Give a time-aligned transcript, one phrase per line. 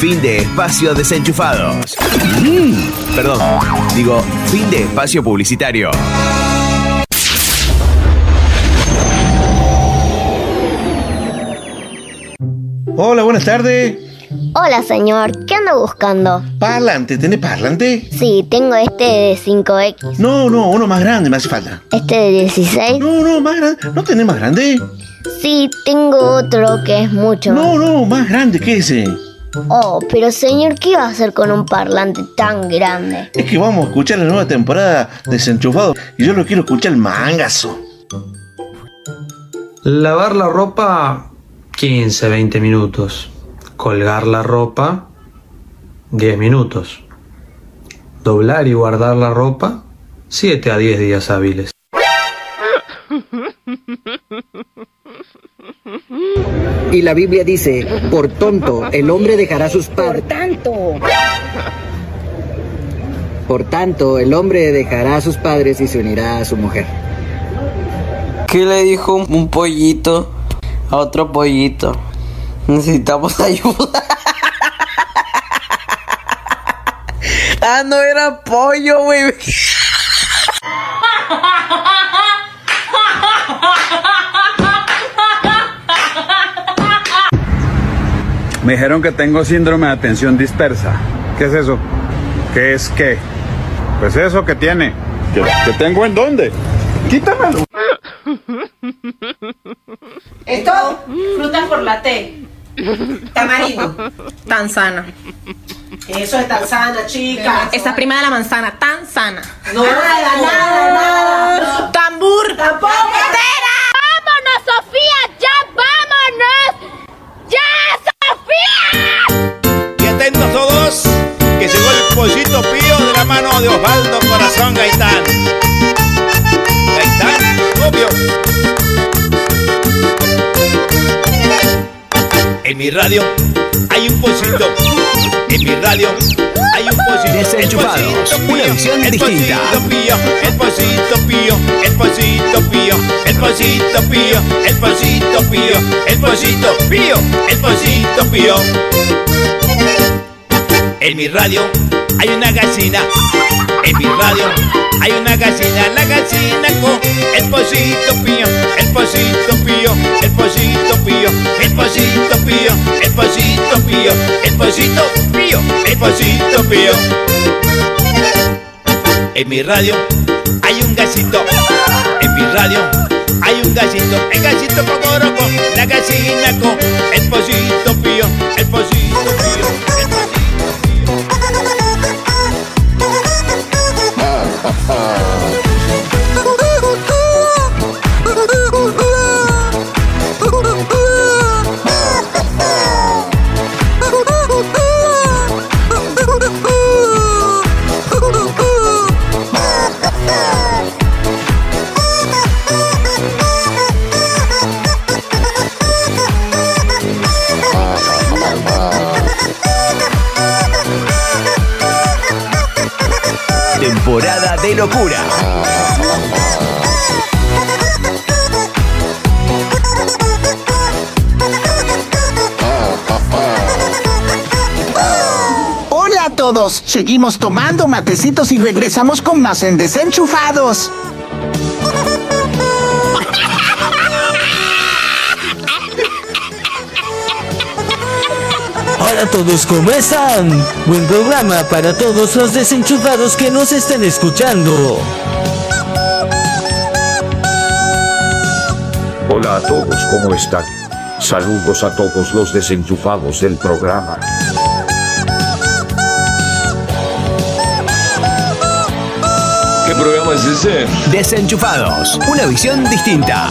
[0.00, 1.94] Fin de espacio desenchufados.
[2.40, 3.38] Mm, perdón,
[3.94, 5.90] digo, fin de espacio publicitario.
[12.96, 13.98] Hola, buenas tardes.
[14.54, 15.44] Hola, señor.
[15.44, 16.42] ¿Qué anda buscando?
[16.58, 18.08] Parlante, ¿tenés parlante?
[18.10, 20.16] Sí, tengo este de 5X.
[20.16, 21.82] No, no, uno más grande me hace falta.
[21.92, 22.98] ¿Este de 16?
[23.00, 23.78] No, no, más grande.
[23.94, 24.80] ¿No tenés más grande?
[25.42, 29.04] Sí, tengo otro que es mucho No, no, más grande que ese.
[29.68, 33.30] Oh, pero señor, ¿qué va a hacer con un parlante tan grande?
[33.34, 36.96] Es que vamos a escuchar la nueva temporada de Desenchufado y yo lo quiero escuchar
[36.96, 37.78] mangazo.
[39.82, 41.30] Lavar la ropa
[41.76, 43.30] 15, 20 minutos.
[43.76, 45.08] Colgar la ropa
[46.10, 47.02] 10 minutos.
[48.22, 49.84] Doblar y guardar la ropa
[50.28, 51.69] 7 a 10 días hábiles.
[56.92, 60.22] Y la Biblia dice, por tonto, el hombre dejará sus padres.
[60.22, 60.94] Por tanto,
[63.46, 66.86] Por tanto, el hombre dejará a sus padres y se unirá a su mujer.
[68.48, 70.32] ¿Qué le dijo un, pollito
[70.90, 71.96] a otro pollito?
[72.66, 74.04] Necesitamos ayuda.
[77.62, 79.32] ah, no era pollo, güey.
[88.64, 90.92] Me dijeron que tengo síndrome de atención dispersa.
[91.38, 91.78] ¿Qué es eso?
[92.52, 93.18] ¿Qué es qué?
[94.00, 94.92] Pues eso que tiene.
[95.34, 96.52] ¿Que, que tengo en dónde?
[97.08, 97.64] Quítamelo.
[100.46, 101.04] Esto,
[101.36, 102.44] frutas por la T.
[103.32, 104.12] Tamarindo.
[104.46, 105.06] Tan sana.
[106.08, 107.68] Eso es tan sana, chica.
[107.72, 109.42] Esa prima de la manzana, tan sana.
[109.74, 111.92] No, nada, nada, nada.
[111.92, 112.56] Tambur.
[112.56, 112.92] Tampoco.
[113.92, 115.36] ¡vámonos, Sofía!
[115.38, 116.79] ¡Ya vámonos!
[119.98, 121.02] Y atentos todos,
[121.58, 125.24] que llegó el pollito pío de la mano de Osvaldo Corazón Gaitán.
[126.96, 128.08] Gaitán, obvio.
[132.64, 133.22] En mi radio
[133.90, 134.66] hay un pollito.
[135.48, 136.08] En mi radio
[136.74, 137.32] hay un pollito.
[137.38, 139.58] Desenchufados, El pollito una pío, visión el distinta.
[139.72, 142.94] pollito pío, el pollito pío, el pollito pío,
[143.26, 147.16] el pollito pío, el pollito pío, el pollito pío,
[147.48, 148.54] el pollito pío.
[151.00, 151.62] En mi radio
[152.18, 153.00] hay una gallina.
[153.90, 154.44] En mi radio
[155.00, 155.88] hay una gallina.
[155.96, 157.00] La gallina con
[157.36, 158.46] el pollito pío,
[158.78, 159.92] el pollito pío,
[160.22, 161.30] el pollito pío,
[161.60, 162.70] el pollito pío,
[163.02, 164.12] el pollito pío,
[164.44, 165.02] el pollito
[165.32, 166.92] pío, el pollito pío.
[169.34, 169.96] En mi radio
[170.62, 171.44] hay un gallito.
[172.20, 172.78] En mi radio
[173.42, 174.30] hay un gallito.
[174.30, 175.42] El gallito cocoroco,
[175.74, 176.78] la gallina con
[177.12, 178.24] el pollito pío,
[178.56, 179.99] el pollito pío,
[184.72, 185.69] Oh.
[214.80, 215.18] Locura.
[225.90, 230.90] Hola a todos, seguimos tomando matecitos y regresamos con más en Desenchufados.
[239.20, 240.48] Hola a todos, ¿cómo están?
[240.86, 244.98] Buen programa para todos los desenchufados que nos estén escuchando.
[249.28, 250.64] Hola a todos, ¿cómo están?
[251.18, 254.18] Saludos a todos los desenchufados del programa.
[259.86, 260.86] ¿Qué programa es ese?
[261.10, 263.50] Desenchufados, una visión distinta.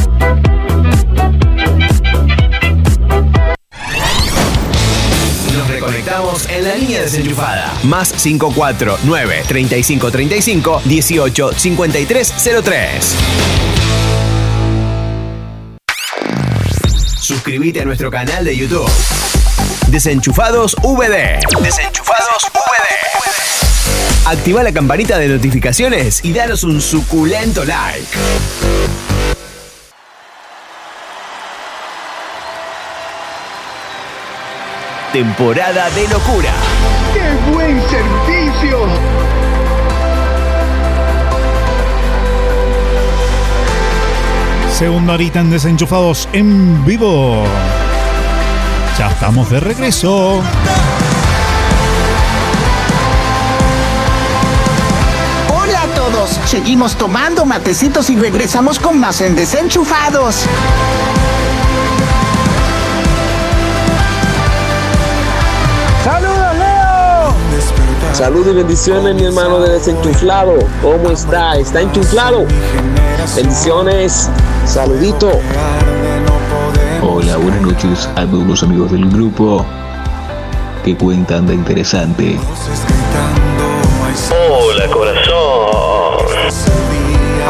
[5.91, 7.73] Nos reconectamos en la línea desenchufada.
[7.83, 12.33] Más 549 3535 18 53
[12.63, 13.15] 03.
[17.19, 18.89] Suscríbete a nuestro canal de YouTube.
[19.87, 21.41] Desenchufados VD.
[21.61, 24.27] Desenchufados VD.
[24.27, 28.07] Activa la campanita de notificaciones y danos un suculento like.
[35.13, 36.53] Temporada de locura.
[37.13, 38.87] ¡Qué buen servicio!
[44.73, 47.43] Segunda horita en Desenchufados en vivo.
[48.97, 50.41] Ya estamos de regreso.
[55.53, 60.45] Hola a todos, seguimos tomando matecitos y regresamos con más en Desenchufados.
[68.21, 70.53] Salud y bendiciones, mi hermano de desenchuflado.
[70.83, 71.57] ¿Cómo está?
[71.57, 72.45] ¿Está enchuflado?
[73.35, 74.29] Bendiciones.
[74.63, 75.31] Saludito.
[77.01, 79.65] Hola, buenas noches a todos los amigos del grupo
[80.85, 82.37] que cuentan de interesante.
[84.29, 86.27] Hola, corazón.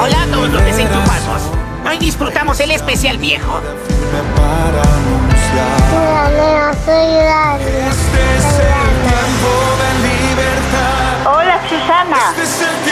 [0.01, 1.41] Hola a todos los desenchufados.
[1.85, 3.59] Hoy disfrutamos el especial viejo.
[5.91, 7.65] Hola, Leo, soy Dani.
[9.44, 10.11] Hola,
[12.33, 12.90] Specific.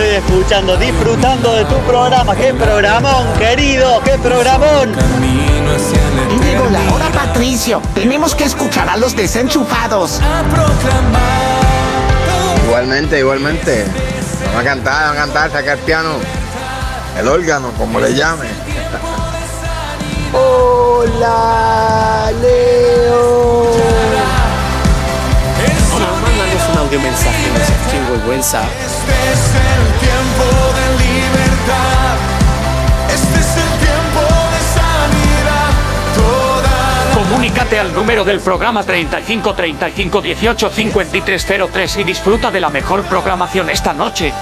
[0.00, 2.34] Estoy escuchando, disfrutando de tu programa.
[2.34, 4.00] ¡Qué programón, querido!
[4.02, 4.94] ¡Qué programón!
[6.42, 7.82] Llegó la hora, Patricio.
[7.94, 10.18] Tenemos que escuchar a los desenchufados.
[12.64, 13.84] Igualmente, igualmente.
[14.46, 16.14] Vamos a cantar, vamos a cantar, sacar el piano.
[17.18, 18.46] El órgano, como le llame.
[20.32, 23.70] Hola, Leo.
[26.22, 28.62] Mándanos un audio mensaje, no seas vergüenza.
[29.00, 30.44] Este es el tiempo
[30.76, 32.16] de libertad.
[33.08, 34.20] Este es el tiempo
[34.52, 35.70] de sanidad.
[36.16, 42.68] Toda Comunícate al número del programa 35 35 18 53 03 y disfruta de la
[42.68, 44.34] mejor programación esta noche.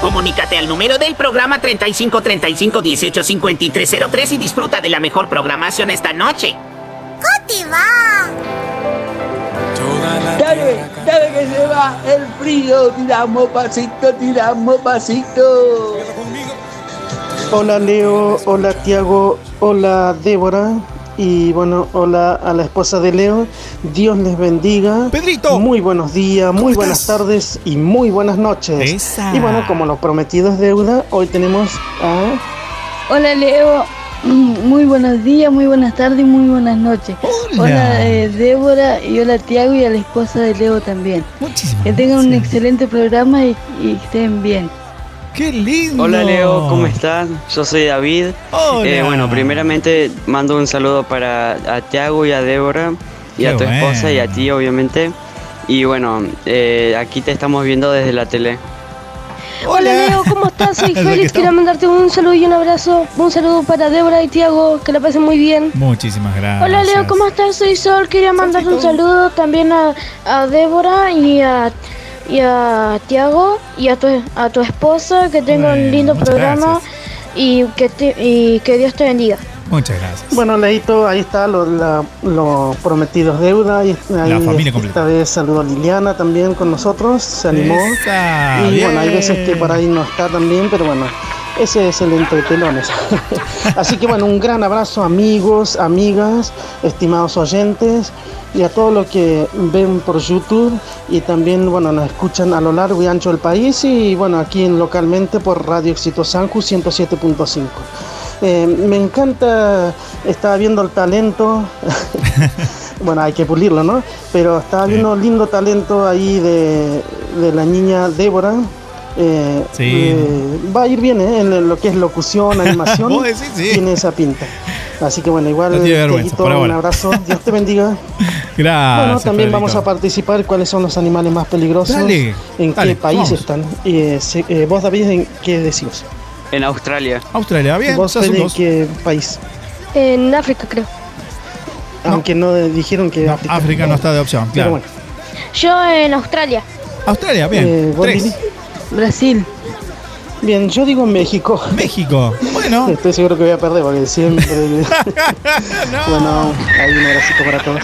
[0.00, 5.28] Comunícate al número del programa 35 35 18 53 03 y disfruta de la mejor
[5.28, 6.56] programación esta noche.
[7.20, 8.53] Dale,
[11.32, 15.96] que se va el frío, tiramos pasito, tiramos pasito.
[17.52, 20.72] Hola Leo, hola Tiago, hola Débora
[21.16, 23.46] y bueno, hola a la esposa de Leo.
[23.94, 25.08] Dios les bendiga.
[25.10, 25.60] Pedrito.
[25.60, 28.90] Muy buenos días, muy buenas tardes y muy buenas noches.
[28.90, 29.34] Esa.
[29.34, 31.70] Y bueno, como lo prometido es deuda, hoy tenemos
[32.02, 32.34] a
[33.10, 33.84] Hola Leo,
[34.24, 37.16] muy buenos días, muy buenas tardes y muy buenas noches.
[37.58, 41.24] Hola, eh, Débora y hola Tiago y a la esposa de Leo también.
[41.82, 43.56] que tengan un excelente programa y,
[44.02, 44.70] estén bien.
[45.34, 46.04] ¡Qué lindo!
[46.04, 47.28] Hola Leo, ¿cómo estás?
[47.54, 48.26] Yo soy David.
[48.52, 48.88] Hola.
[48.88, 52.92] Eh, bueno, primeramente mando un saludo para a Tiago y a Débora
[53.36, 55.10] y Qué a tu esposa y a ti obviamente.
[55.66, 58.58] Y bueno, eh, aquí te estamos viendo desde la tele.
[59.66, 60.76] Hola Leo, ¿cómo estás?
[60.78, 63.06] Soy Félix, quiero mandarte un saludo y un abrazo.
[63.16, 65.70] Un saludo para Débora y Tiago, que la pasen muy bien.
[65.74, 66.62] Muchísimas gracias.
[66.62, 67.56] Hola Leo, ¿cómo estás?
[67.56, 69.94] Soy Sol, quería mandar un saludo también a,
[70.26, 71.72] a Débora y a,
[72.28, 74.06] y a Tiago y a tu,
[74.36, 76.80] a tu esposa, que tenga un lindo programa
[77.34, 79.38] y que, te- y que Dios te bendiga.
[79.70, 80.34] Muchas gracias.
[80.34, 83.84] Bueno, Leito, ahí está lo, la- lo prometido es deuda.
[83.84, 85.04] Y ahí, La familia esta completa.
[85.04, 87.74] vez saludo a Liliana también con nosotros, se animó.
[87.74, 91.06] Esa, y bueno, hay veces que por ahí no está también, pero bueno,
[91.58, 92.88] ese es el entretelones.
[93.76, 96.52] Así que bueno, un gran abrazo amigos, amigas,
[96.82, 98.12] estimados oyentes
[98.54, 100.78] y a todos los que ven por YouTube
[101.08, 104.68] y también bueno nos escuchan a lo largo y ancho del país y bueno aquí
[104.68, 107.62] localmente por Radio Éxito Sanju 107.5.
[108.46, 109.94] Eh, me encanta,
[110.26, 111.62] estaba viendo el talento,
[113.02, 114.02] bueno hay que pulirlo, ¿no?
[114.34, 117.02] Pero estaba viendo lindo talento ahí de,
[117.40, 118.52] de la niña Débora.
[119.16, 119.82] Eh, Sí.
[119.86, 121.40] eh, va a ir bien ¿eh?
[121.40, 123.70] en lo que es locución, animación, decís, sí.
[123.72, 124.44] tiene esa pinta.
[125.00, 127.96] Así que bueno, igual Dieguito, un abrazo, Dios te bendiga.
[128.56, 128.98] Gracias.
[129.06, 129.52] bueno, también Federico.
[129.52, 133.32] vamos a participar cuáles son los animales más peligrosos, Dale, en dale, qué país vamos.
[133.32, 133.64] están.
[133.84, 136.04] Eh, se- vos David, ¿en qué decimos?
[136.54, 137.20] En Australia.
[137.32, 137.96] Australia, bien.
[137.96, 138.54] ¿Vos en dos.
[138.54, 139.40] qué país?
[139.92, 140.84] En África, creo.
[142.04, 143.54] Aunque no dijeron que África.
[143.56, 144.70] África no está de opción, Pero claro.
[144.70, 144.86] bueno.
[145.54, 146.62] Yo en Australia.
[147.06, 147.64] Australia, bien.
[147.66, 148.32] Eh.
[148.92, 149.44] Brasil.
[150.42, 151.60] Bien, yo digo México.
[151.74, 152.34] México.
[152.52, 152.88] Bueno.
[152.90, 154.46] Estoy seguro que voy a perder porque siempre.
[156.08, 157.82] Bueno, ahí un abracito para todos.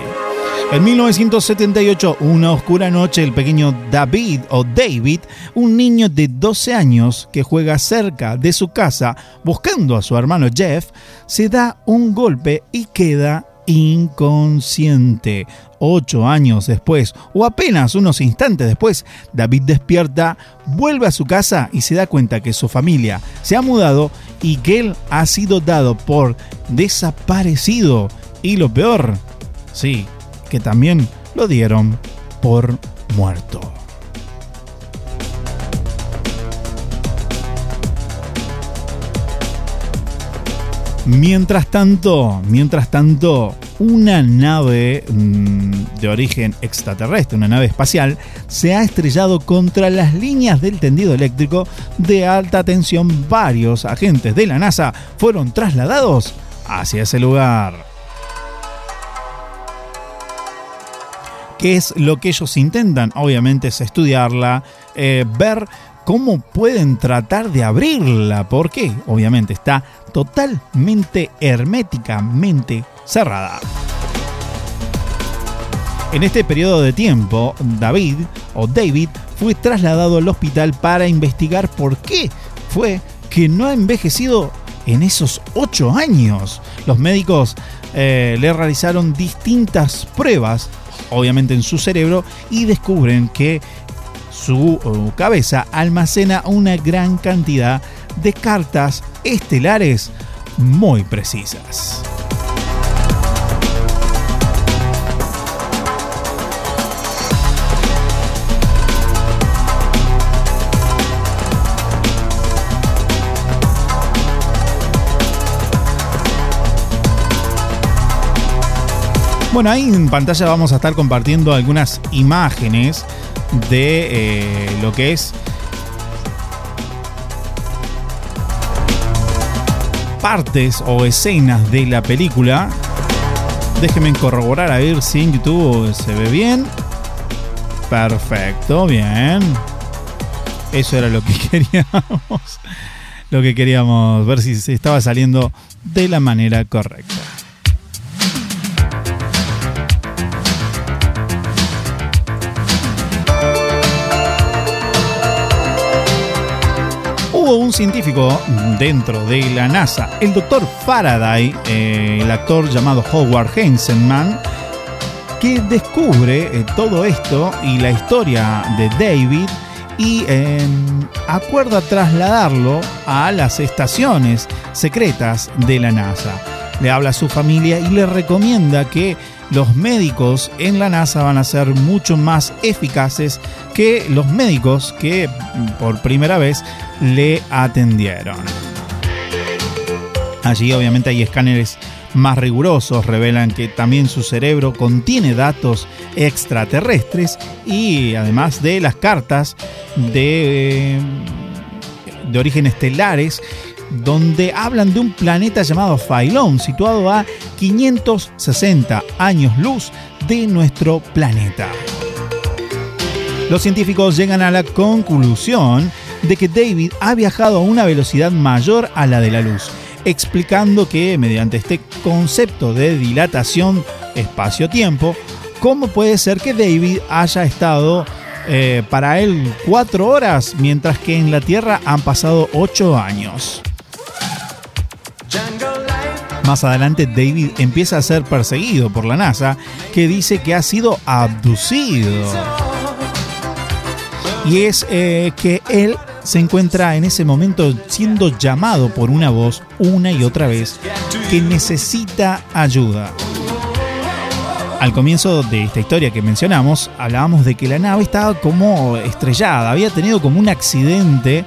[0.72, 5.20] En 1978, una oscura noche, el pequeño David o David,
[5.54, 10.48] un niño de 12 años que juega cerca de su casa buscando a su hermano
[10.54, 10.90] Jeff,
[11.26, 15.46] se da un golpe y queda inconsciente.
[15.78, 21.82] Ocho años después, o apenas unos instantes después, David despierta, vuelve a su casa y
[21.82, 24.10] se da cuenta que su familia se ha mudado
[24.42, 26.36] y que él ha sido dado por
[26.68, 28.08] desaparecido.
[28.44, 29.14] Y lo peor,
[29.72, 30.04] sí,
[30.50, 31.98] que también lo dieron
[32.42, 32.78] por
[33.16, 33.58] muerto.
[41.06, 48.82] Mientras tanto, mientras tanto, una nave mm, de origen extraterrestre, una nave espacial, se ha
[48.82, 53.26] estrellado contra las líneas del tendido eléctrico de alta tensión.
[53.30, 56.34] Varios agentes de la NASA fueron trasladados
[56.66, 57.83] hacia ese lugar.
[61.64, 63.10] ¿Qué es lo que ellos intentan?
[63.14, 64.62] Obviamente es estudiarla,
[64.94, 65.66] eh, ver
[66.04, 68.46] cómo pueden tratar de abrirla.
[68.50, 68.92] ¿Por qué?
[69.06, 73.60] Obviamente está totalmente herméticamente cerrada.
[76.12, 78.16] En este periodo de tiempo, David
[78.52, 82.30] o David fue trasladado al hospital para investigar por qué
[82.68, 83.00] fue
[83.30, 84.52] que no ha envejecido
[84.84, 86.60] en esos ocho años.
[86.86, 87.54] Los médicos
[87.94, 90.68] eh, le realizaron distintas pruebas,
[91.10, 93.60] obviamente en su cerebro, y descubren que
[94.30, 97.82] su cabeza almacena una gran cantidad
[98.22, 100.10] de cartas estelares
[100.56, 102.02] muy precisas.
[119.54, 123.06] Bueno, ahí en pantalla vamos a estar compartiendo algunas imágenes
[123.70, 125.32] de eh, lo que es
[130.20, 132.68] partes o escenas de la película.
[133.80, 136.66] Déjenme corroborar a ver si en YouTube se ve bien.
[137.88, 139.40] Perfecto, bien.
[140.72, 142.58] Eso era lo que queríamos.
[143.30, 145.52] Lo que queríamos ver si se estaba saliendo
[145.84, 147.33] de la manera correcta.
[157.44, 158.40] Hubo un científico
[158.78, 164.40] dentro de la NASA, el doctor Faraday, eh, el actor llamado Howard Heinzelman,
[165.42, 169.46] que descubre eh, todo esto y la historia de David
[169.98, 176.40] y em, acuerda trasladarlo a las estaciones secretas de la NASA.
[176.80, 179.18] Le habla a su familia y le recomienda que
[179.54, 183.40] los médicos en la NASA van a ser mucho más eficaces
[183.72, 185.28] que los médicos que
[185.78, 186.62] por primera vez
[187.00, 188.36] le atendieron.
[190.42, 191.78] Allí obviamente hay escáneres
[192.14, 199.56] más rigurosos, revelan que también su cerebro contiene datos extraterrestres y además de las cartas
[199.96, 200.98] de,
[202.30, 203.40] de origen estelares
[203.90, 209.90] donde hablan de un planeta llamado Failón, situado a 560 años luz
[210.28, 211.68] de nuestro planeta.
[213.50, 215.90] Los científicos llegan a la conclusión
[216.22, 219.70] de que David ha viajado a una velocidad mayor a la de la luz,
[220.04, 225.14] explicando que mediante este concepto de dilatación espacio-tiempo,
[225.60, 228.06] ¿cómo puede ser que David haya estado
[228.48, 233.62] eh, para él cuatro horas, mientras que en la Tierra han pasado ocho años?
[236.46, 239.56] Más adelante David empieza a ser perseguido por la NASA
[239.92, 242.24] que dice que ha sido abducido.
[244.44, 249.62] Y es eh, que él se encuentra en ese momento siendo llamado por una voz
[249.78, 250.80] una y otra vez
[251.30, 253.10] que necesita ayuda.
[254.80, 259.70] Al comienzo de esta historia que mencionamos, hablábamos de que la nave estaba como estrellada,
[259.70, 261.46] había tenido como un accidente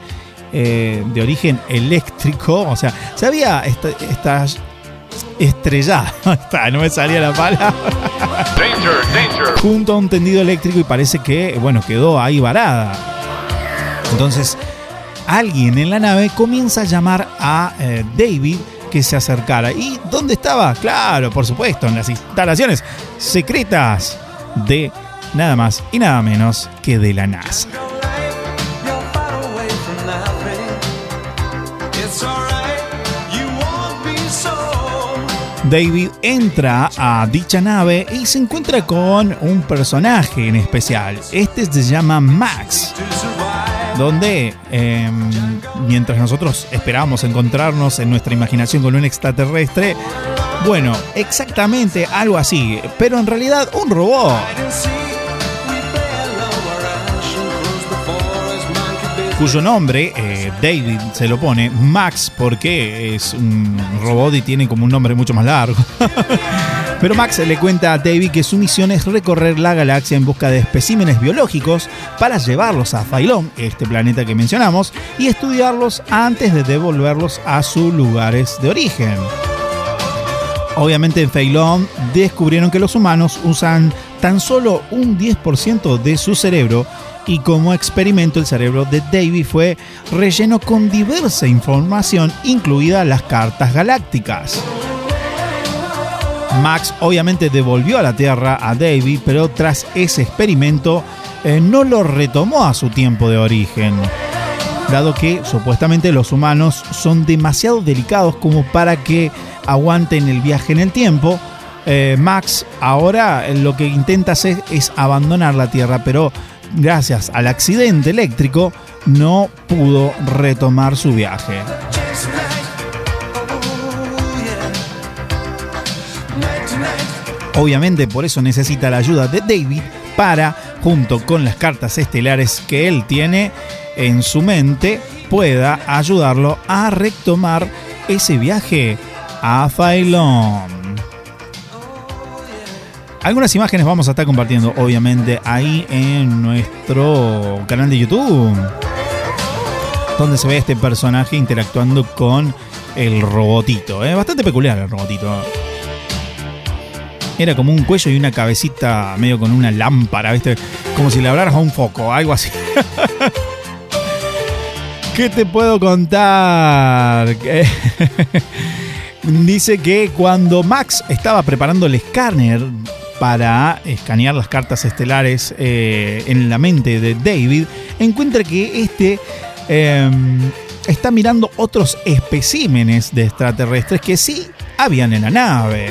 [0.52, 3.64] eh, de origen eléctrico, o sea, se había
[5.40, 6.12] estrellado,
[6.72, 7.74] no me salía la palabra,
[9.62, 12.94] junto a un tendido eléctrico y parece que, bueno, quedó ahí varada.
[14.12, 14.58] Entonces,
[15.28, 18.58] alguien en la nave comienza a llamar a eh, David
[18.90, 19.72] que se acercara.
[19.72, 20.74] ¿Y dónde estaba?
[20.76, 22.84] Claro, por supuesto, en las instalaciones
[23.18, 24.18] secretas
[24.56, 24.92] de
[25.34, 27.68] nada más y nada menos que de la NASA.
[35.70, 41.20] David entra a dicha nave y se encuentra con un personaje en especial.
[41.32, 42.94] Este se llama Max.
[43.98, 45.30] Donde em,
[45.88, 49.98] mientras nosotros esperábamos encontrarnos en nuestra imaginación con un extraterrestre,
[50.66, 54.38] bueno, exactamente algo así, pero en realidad un robot.
[59.38, 64.86] Cuyo nombre eh, David se lo pone Max porque es un robot y tiene como
[64.86, 65.78] un nombre mucho más largo.
[67.02, 70.50] Pero Max le cuenta a David que su misión es recorrer la galaxia en busca
[70.50, 76.64] de especímenes biológicos para llevarlos a Failón, este planeta que mencionamos, y estudiarlos antes de
[76.64, 79.16] devolverlos a sus lugares de origen.
[80.76, 86.88] Obviamente en Failón descubrieron que los humanos usan tan solo un 10% de su cerebro
[87.28, 89.78] y como experimento el cerebro de Davy fue
[90.12, 94.64] relleno con diversa información, incluidas las cartas galácticas.
[96.62, 101.04] Max obviamente devolvió a la Tierra a David, pero tras ese experimento
[101.44, 103.94] eh, no lo retomó a su tiempo de origen,
[104.90, 109.32] dado que supuestamente los humanos son demasiado delicados como para que
[109.66, 111.40] aguanten el viaje en el tiempo.
[111.86, 116.34] Eh, Max ahora lo que intenta hacer es abandonar la Tierra, pero
[116.76, 118.74] gracias al accidente eléctrico
[119.06, 121.62] no pudo retomar su viaje.
[127.56, 129.82] Obviamente por eso necesita la ayuda de David
[130.16, 133.52] para, junto con las cartas estelares que él tiene
[133.96, 137.68] en su mente, pueda ayudarlo a retomar
[138.08, 138.98] ese viaje
[139.42, 140.77] a Failón.
[143.28, 148.56] Algunas imágenes vamos a estar compartiendo, obviamente, ahí en nuestro canal de YouTube,
[150.18, 152.56] donde se ve este personaje interactuando con
[152.96, 154.06] el robotito.
[154.06, 154.16] ¿eh?
[154.16, 155.44] Bastante peculiar el robotito.
[157.38, 160.56] Era como un cuello y una cabecita medio con una lámpara, ¿viste?
[160.96, 162.50] Como si le hablaras a un foco, algo así.
[165.18, 167.28] ¿Qué te puedo contar?
[169.24, 172.62] Dice que cuando Max estaba preparando el escáner
[173.20, 177.66] para escanear las cartas estelares eh, en la mente de David,
[178.00, 179.20] encuentra que este
[179.68, 180.40] em,
[180.88, 185.90] está mirando otros especímenes de extraterrestres que sí habían en la nave.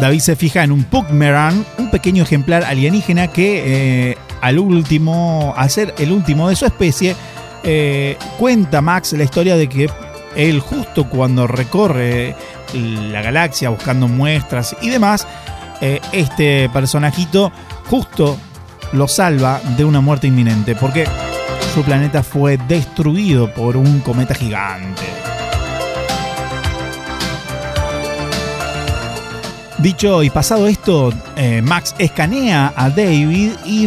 [0.00, 5.70] David se fija en un Pugmeran, un pequeño ejemplar alienígena que eh, al último, al
[5.70, 7.16] ser el último de su especie,
[7.64, 9.90] eh, cuenta Max la historia de que
[10.36, 12.36] él justo cuando recorre
[12.74, 15.26] la galaxia buscando muestras y demás,
[15.80, 17.52] eh, este personajito
[17.86, 18.36] justo
[18.92, 21.06] lo salva de una muerte inminente porque
[21.74, 25.02] su planeta fue destruido por un cometa gigante.
[29.78, 33.86] Dicho y pasado esto, eh, Max escanea a David y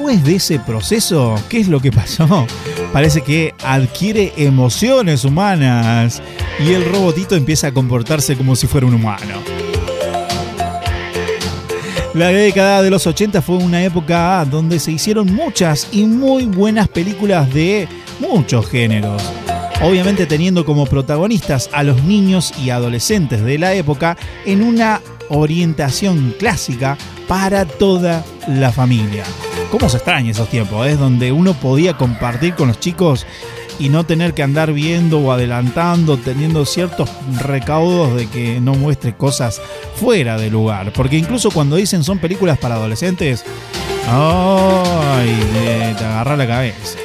[0.00, 2.46] después de ese proceso, ¿qué es lo que pasó?
[2.90, 6.22] Parece que adquiere emociones humanas
[6.58, 9.42] y el robotito empieza a comportarse como si fuera un humano.
[12.14, 16.88] La década de los 80 fue una época donde se hicieron muchas y muy buenas
[16.88, 17.86] películas de
[18.20, 19.22] muchos géneros
[19.82, 26.34] obviamente teniendo como protagonistas a los niños y adolescentes de la época en una orientación
[26.38, 26.98] clásica
[27.30, 29.22] para toda la familia.
[29.70, 30.84] ¿Cómo se extraña esos tiempos?
[30.88, 33.24] Es donde uno podía compartir con los chicos
[33.78, 37.08] y no tener que andar viendo o adelantando, teniendo ciertos
[37.40, 39.62] recaudos de que no muestre cosas
[39.94, 40.92] fuera de lugar.
[40.92, 43.44] Porque incluso cuando dicen son películas para adolescentes,
[44.08, 45.32] ¡ay!
[45.96, 46.98] Te agarra la cabeza.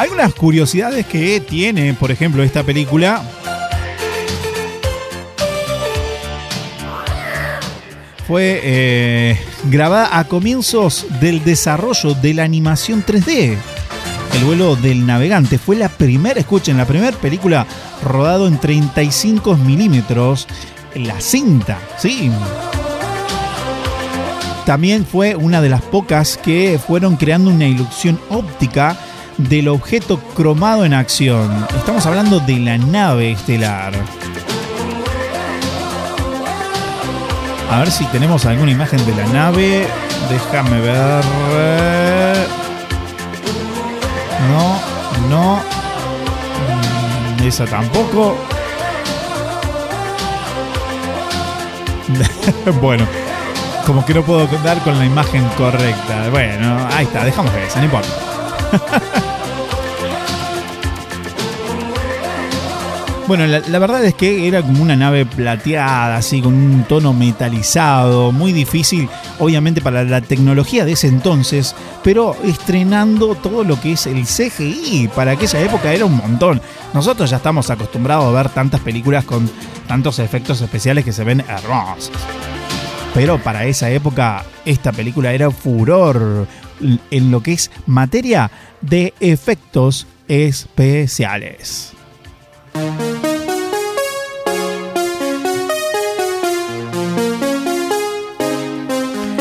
[0.00, 3.22] Algunas curiosidades que tiene, por ejemplo, esta película.
[8.26, 13.56] Fue eh, grabada a comienzos del desarrollo de la animación 3D.
[14.34, 17.66] El vuelo del navegante fue la primera, escuchen, la primera película
[18.02, 20.48] rodado en 35 milímetros.
[20.94, 22.30] La cinta, sí.
[24.64, 28.96] También fue una de las pocas que fueron creando una ilusión óptica
[29.36, 31.66] del objeto cromado en acción.
[31.76, 33.92] Estamos hablando de la nave estelar.
[37.70, 39.86] A ver si tenemos alguna imagen de la nave.
[40.30, 41.24] Déjame ver.
[44.48, 44.78] No,
[45.28, 45.56] no.
[47.38, 48.36] Mm, esa tampoco.
[52.80, 53.06] bueno,
[53.86, 56.28] como que no puedo dar con la imagen correcta.
[56.30, 58.08] Bueno, ahí está, dejamos esa, no importa.
[63.26, 68.32] Bueno, la, verdad es que era como una nave plateada, así, con un tono metalizado,
[68.32, 69.08] muy difícil,
[69.38, 75.08] obviamente, para la tecnología de ese entonces, pero estrenando todo lo que es el CGI.
[75.14, 76.60] Para aquella época era un montón.
[76.92, 79.50] Nosotros ya estamos acostumbrados a ver tantas películas con
[79.88, 82.12] tantos efectos especiales que se ven hermosos.
[83.14, 86.46] Pero para esa época, esta película era furor
[87.10, 88.50] en lo que es materia
[88.82, 91.94] de efectos especiales.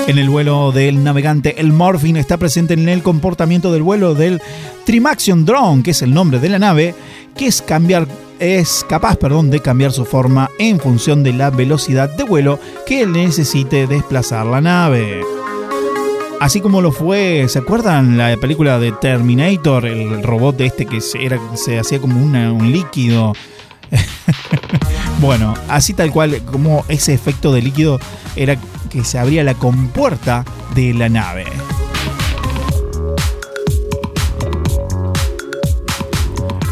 [0.07, 4.41] En el vuelo del navegante, el Morphin está presente en el comportamiento del vuelo del
[4.85, 6.93] Trimaxion Drone, que es el nombre de la nave,
[7.35, 8.07] que es cambiar
[8.39, 13.05] es capaz, perdón, de cambiar su forma en función de la velocidad de vuelo que
[13.05, 15.21] necesite desplazar la nave.
[16.41, 19.85] Así como lo fue, ¿se acuerdan la película de Terminator?
[19.85, 23.33] El robot de este que era, se hacía como un líquido.
[25.21, 27.99] bueno, así tal cual como ese efecto de líquido
[28.35, 28.57] era
[28.89, 31.45] que se abría la compuerta de la nave.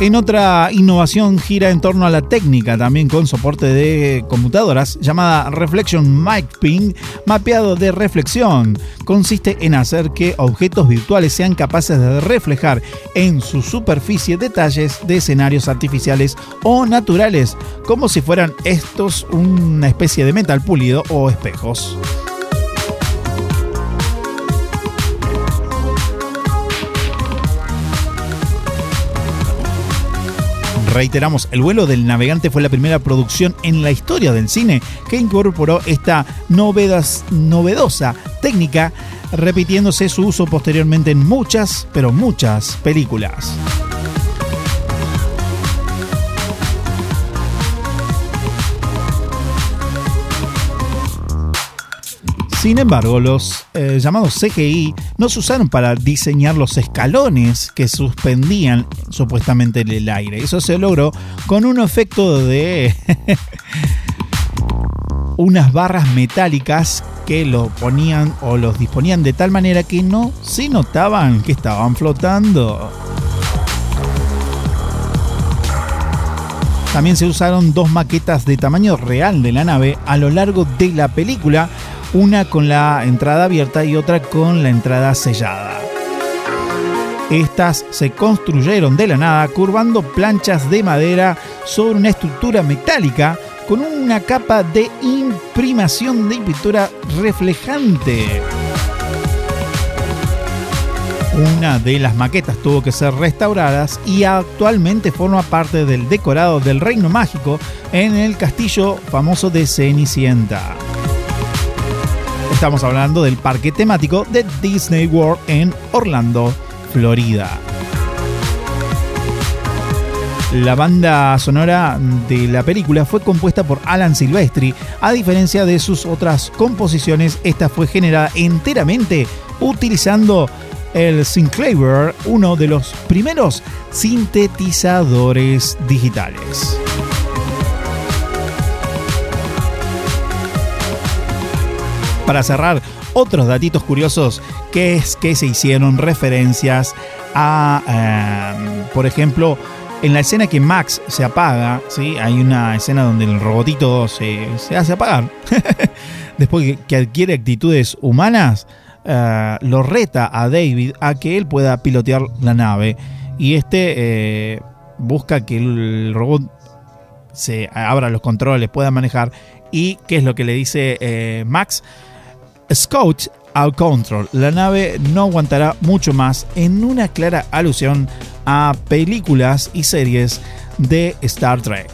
[0.02, 5.52] En otra innovación gira en torno a la técnica, también con soporte de computadoras, llamada
[5.52, 6.96] Reflection Mapping,
[7.28, 8.80] mapeado de reflexión.
[9.06, 12.82] Consiste en hacer que objetos virtuales sean capaces de reflejar
[13.14, 20.26] en su superficie detalles de escenarios artificiales o naturales, como si fueran estos una especie
[20.26, 21.96] de metal pulido o espejos.
[30.92, 35.16] Reiteramos, El vuelo del navegante fue la primera producción en la historia del cine que
[35.16, 38.92] incorporó esta novedosa técnica,
[39.32, 43.56] repitiéndose su uso posteriormente en muchas, pero muchas películas.
[52.62, 58.86] Sin embargo, los eh, llamados CGI no se usaron para diseñar los escalones que suspendían
[59.10, 60.38] supuestamente en el aire.
[60.38, 61.12] Eso se logró
[61.48, 62.96] con un efecto de
[65.38, 70.70] unas barras metálicas que lo ponían o los disponían de tal manera que no se
[70.70, 72.92] notaban que estaban flotando.
[76.94, 80.90] También se usaron dos maquetas de tamaño real de la nave a lo largo de
[80.90, 81.70] la película
[82.14, 85.80] una con la entrada abierta y otra con la entrada sellada.
[87.30, 93.80] Estas se construyeron de la nada curvando planchas de madera sobre una estructura metálica con
[93.80, 96.90] una capa de imprimación de pintura
[97.22, 98.42] reflejante.
[101.58, 106.82] Una de las maquetas tuvo que ser restauradas y actualmente forma parte del decorado del
[106.82, 107.58] Reino Mágico
[107.94, 110.76] en el castillo famoso de Cenicienta.
[112.52, 116.54] Estamos hablando del parque temático de Disney World en Orlando,
[116.94, 117.50] Florida.
[120.54, 124.76] La banda sonora de la película fue compuesta por Alan Silvestri.
[125.00, 129.26] A diferencia de sus otras composiciones, esta fue generada enteramente
[129.62, 130.50] utilizando
[130.94, 136.81] el Synclavier, uno de los primeros sintetizadores digitales.
[142.26, 142.82] Para cerrar,
[143.14, 146.94] otros datitos curiosos que es que se hicieron referencias
[147.36, 149.58] a, em, por ejemplo,
[150.02, 152.18] en la escena que Max se apaga, ¿sí?
[152.18, 155.30] hay una escena donde el robotito se, hace apagar.
[156.38, 158.66] Después que, adquiere actitudes humanas,
[159.06, 162.98] eh, lo reta a David a que él pueda pilotear la nave.
[163.38, 164.62] Y este eh,
[164.98, 166.52] busca que el robot
[167.34, 169.32] se abra los controles, pueda manejar.
[169.72, 171.84] ¿Y qué es lo que le dice eh, Max?
[172.74, 174.28] Scout Out Control.
[174.32, 178.08] La nave no aguantará mucho más en una clara alusión
[178.46, 180.42] a películas y series
[180.78, 181.90] de Star Trek.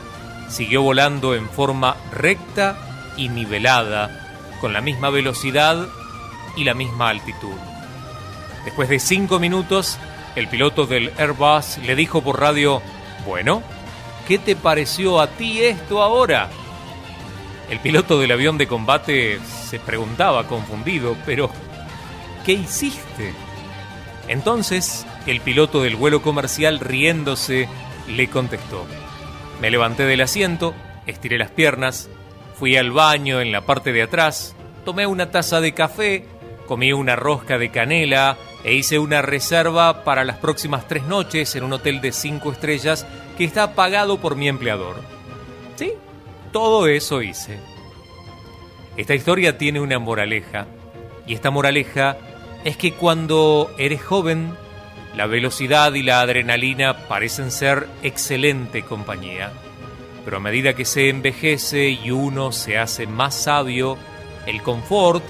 [0.48, 2.78] siguió volando en forma recta
[3.16, 4.28] y nivelada,
[4.60, 5.88] con la misma velocidad
[6.54, 7.56] y la misma altitud.
[8.64, 9.98] Después de cinco minutos,
[10.36, 12.80] el piloto del Airbus le dijo por radio,
[13.26, 13.64] bueno,
[14.28, 16.48] ¿qué te pareció a ti esto ahora?
[17.70, 21.50] El piloto del avión de combate se preguntaba confundido, pero
[22.44, 23.34] ¿qué hiciste?
[24.26, 27.68] Entonces, el piloto del vuelo comercial riéndose
[28.08, 28.86] le contestó,
[29.60, 30.74] me levanté del asiento,
[31.06, 32.08] estiré las piernas,
[32.58, 36.24] Fui al baño en la parte de atrás, tomé una taza de café,
[36.66, 41.62] comí una rosca de canela e hice una reserva para las próximas tres noches en
[41.62, 43.06] un hotel de cinco estrellas
[43.36, 44.96] que está pagado por mi empleador.
[45.76, 45.92] Sí,
[46.52, 47.58] todo eso hice.
[48.96, 50.66] Esta historia tiene una moraleja,
[51.26, 52.16] y esta moraleja
[52.64, 54.54] es que cuando eres joven,
[55.16, 59.52] la velocidad y la adrenalina parecen ser excelente compañía
[60.28, 63.96] pero a medida que se envejece y uno se hace más sabio,
[64.44, 65.24] el confort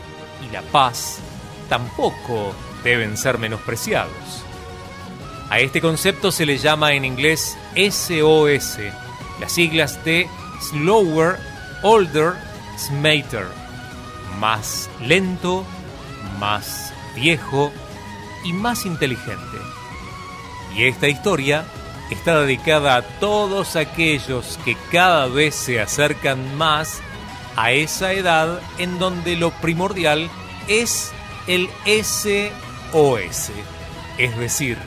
[0.44, 1.20] y la paz
[1.68, 2.52] tampoco
[2.82, 4.42] deben ser menospreciados.
[5.50, 8.80] A este concepto se le llama en inglés SOS,
[9.38, 10.26] las siglas de
[10.60, 11.38] Slower,
[11.82, 12.34] Older,
[12.78, 13.46] Smarter,
[14.38, 15.64] más lento,
[16.38, 17.72] más viejo
[18.44, 19.58] y más inteligente.
[20.74, 21.64] Y esta historia
[22.10, 27.00] está dedicada a todos aquellos que cada vez se acercan más
[27.56, 30.30] a esa edad en donde lo primordial
[30.68, 31.12] es
[31.46, 33.50] el SOS,
[34.18, 34.78] es decir,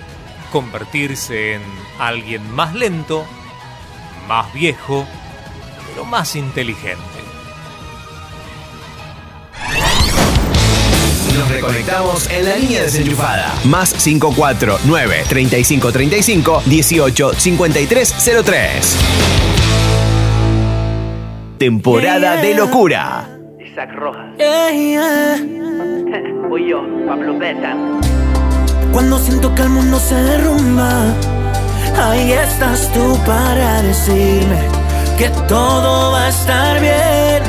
[0.51, 1.61] convertirse en
[1.99, 3.26] alguien más lento,
[4.28, 5.05] más viejo,
[5.92, 7.02] pero más inteligente.
[11.38, 13.54] Nos reconectamos en la línea desenchufada.
[13.64, 18.98] Más 549 3535 18 5303.
[21.58, 23.30] Temporada de locura.
[23.60, 24.38] Isaac Rojas.
[24.38, 25.38] Yeah,
[26.50, 27.76] Voy yo, Pablo Beta.
[28.92, 31.14] Cuando siento que el mundo se derrumba,
[31.98, 34.80] ahí estás tú para decirme
[35.22, 37.43] que todo va a estar bien.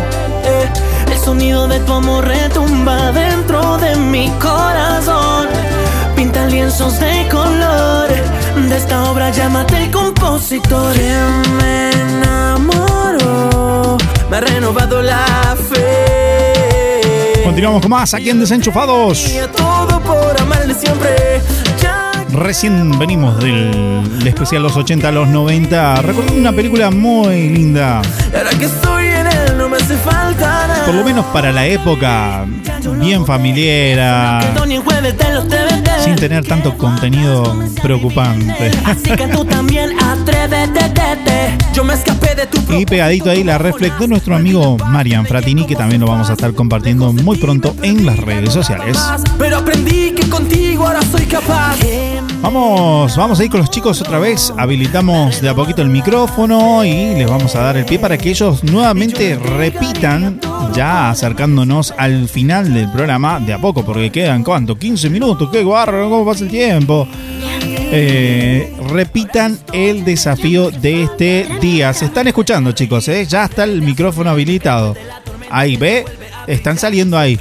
[0.44, 0.68] Eh,
[1.10, 5.48] el sonido de tu amor retumba dentro de mi corazón.
[6.14, 8.08] Pinta lienzos de color.
[8.68, 10.94] De esta obra llámate el compositor.
[11.58, 13.96] Me enamoró,
[14.28, 17.42] me ha renovado la fe.
[17.42, 19.32] Continuamos con más aquí en Desenchufados.
[19.32, 21.40] Y a todo por amarle siempre.
[22.32, 28.00] Recién venimos del especial los 80 a los 90, recordando una película muy linda.
[30.86, 32.46] Por lo menos para la época,
[33.00, 33.24] bien
[35.46, 36.04] TVT.
[36.04, 38.70] sin tener tanto contenido preocupante.
[38.84, 41.58] Así que tú también atrévete, tete.
[41.72, 45.66] Yo me escapé de tu Y pegadito ahí la reflex de nuestro amigo Marian Fratini,
[45.66, 48.98] que también lo vamos a estar compartiendo muy pronto en las redes sociales.
[49.38, 51.76] Pero aprendí que contigo ahora soy capaz.
[52.42, 54.52] Vamos, vamos a ir con los chicos otra vez.
[54.56, 58.30] Habilitamos de a poquito el micrófono y les vamos a dar el pie para que
[58.30, 60.40] ellos nuevamente repitan,
[60.74, 65.62] ya acercándonos al final del programa de a poco, porque quedan cuánto, 15 minutos, qué
[65.62, 67.06] guarro, cómo pasa el tiempo.
[67.94, 71.92] Eh, repitan el desafío de este día.
[71.92, 73.26] Se están escuchando, chicos, ¿eh?
[73.26, 74.96] ya está el micrófono habilitado.
[75.50, 76.04] Ahí, ve,
[76.46, 77.38] están saliendo ahí.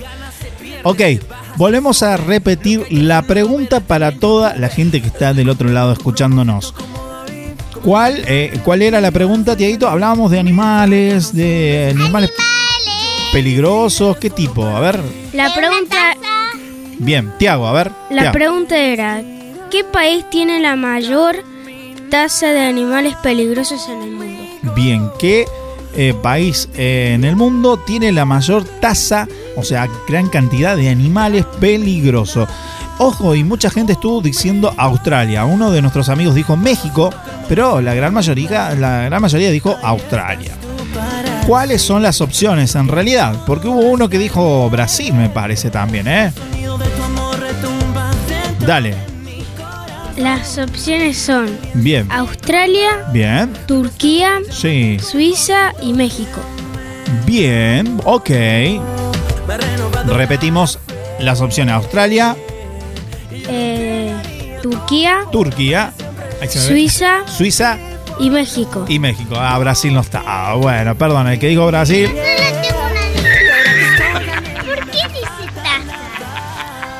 [0.83, 1.01] Ok,
[1.55, 6.73] volvemos a repetir la pregunta para toda la gente que está del otro lado escuchándonos.
[7.83, 9.87] ¿Cuál, eh, ¿Cuál era la pregunta, Tiaguito?
[9.87, 12.31] Hablábamos de animales, de animales,
[13.31, 14.65] peligrosos, ¿qué tipo?
[14.65, 14.99] A ver.
[15.33, 15.95] La pregunta,
[16.99, 17.91] Bien, Tiago, a ver.
[18.11, 18.33] la Tiago.
[18.33, 19.21] pregunta era,
[19.71, 21.37] ¿qué país tiene la mayor
[22.09, 24.43] tasa de animales peligrosos en el mundo?
[24.75, 25.45] Bien, ¿qué
[25.95, 30.89] eh, país eh, en el mundo tiene la mayor tasa, o sea, gran cantidad de
[30.89, 32.49] animales peligrosos?
[32.97, 35.45] Ojo, y mucha gente estuvo diciendo Australia.
[35.45, 37.09] Uno de nuestros amigos dijo México,
[37.47, 40.51] pero la gran mayoría, la gran mayoría dijo Australia.
[41.47, 43.37] ¿Cuáles son las opciones en realidad?
[43.47, 46.33] Porque hubo uno que dijo Brasil, me parece también, ¿eh?
[48.67, 49.10] Dale,
[50.17, 56.39] Las opciones son bien, Australia, bien, Turquía, sí, Suiza y México.
[57.25, 58.29] bien, ok.
[60.07, 60.79] Repetimos
[61.19, 62.35] las opciones: Australia,
[63.47, 64.13] Eh,
[64.61, 65.93] Turquía, Turquía.
[66.47, 67.77] Suiza Suiza
[68.19, 68.85] y México.
[68.87, 69.35] y México.
[69.37, 70.23] Ah, Brasil no está.
[70.25, 72.09] Ah, bueno, perdón, el que dijo Brasil.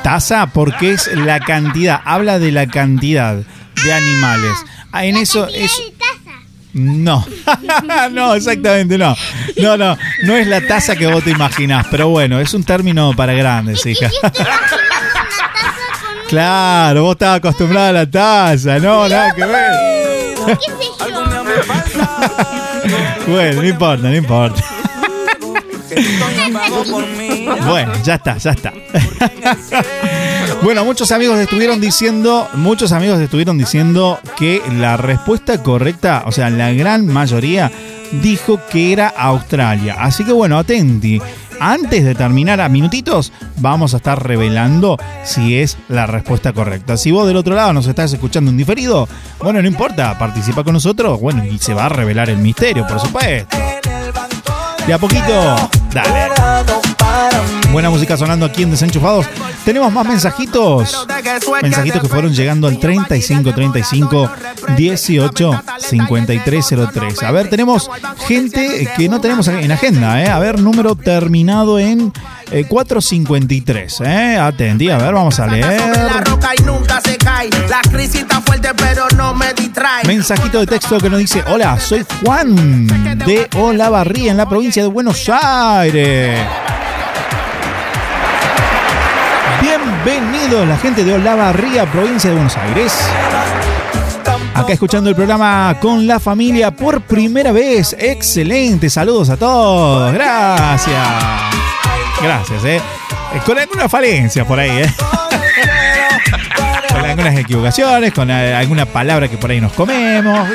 [0.02, 4.52] Tasa porque es la cantidad, habla de la cantidad de animales.
[4.90, 5.70] Ah, en eso es.
[6.72, 7.26] No,
[8.12, 9.14] no, exactamente no.
[9.58, 13.14] No, no, no es la taza que vos te imaginás, pero bueno, es un término
[13.14, 14.10] para grandes, hija.
[16.28, 20.58] Claro, vos estabas acostumbrada a la taza, no, nada que ver.
[23.28, 24.64] Bueno, no importa, no importa.
[27.66, 28.72] Bueno, ya está, ya está.
[30.62, 36.50] Bueno, muchos amigos estuvieron diciendo, muchos amigos estuvieron diciendo que la respuesta correcta, o sea,
[36.50, 37.70] la gran mayoría
[38.22, 39.96] dijo que era Australia.
[39.98, 41.20] Así que bueno, atenti.
[41.58, 46.96] Antes de terminar a minutitos, vamos a estar revelando si es la respuesta correcta.
[46.96, 49.08] Si vos del otro lado nos estás escuchando en diferido,
[49.38, 53.00] bueno, no importa, participa con nosotros, bueno, y se va a revelar el misterio, por
[53.00, 53.56] supuesto.
[54.86, 56.32] De a poquito, dale.
[57.70, 59.26] Buena música sonando aquí en Desenchufados.
[59.64, 61.06] Tenemos más mensajitos.
[61.62, 64.30] Mensajitos que fueron llegando al 3535
[64.76, 67.22] 18 5303.
[67.22, 67.90] A ver, tenemos
[68.26, 70.28] gente que no tenemos en agenda, ¿eh?
[70.28, 72.12] A ver, número terminado en
[72.52, 74.36] eh, 453, ¿eh?
[74.38, 75.80] Atendí, a ver, vamos a leer.
[76.24, 77.48] roca y nunca se cae.
[77.68, 80.04] La crisis está fuerte, pero no me distrae.
[80.04, 82.86] Mensajito de texto que nos dice, hola, soy Juan
[83.18, 86.38] de Olavarría en la provincia de Buenos Aires.
[89.62, 92.92] Bienvenidos la gente de Olavarría, provincia de Buenos Aires.
[94.54, 97.96] Acá escuchando el programa con la familia por primera vez.
[97.98, 100.12] Excelente, saludos a todos.
[100.12, 100.98] Gracias.
[102.22, 102.76] Gracias, eh.
[102.76, 104.92] Eh, Con algunas falencias por ahí, eh.
[106.88, 110.48] Con algunas equivocaciones, con eh, alguna palabra que por ahí nos comemos.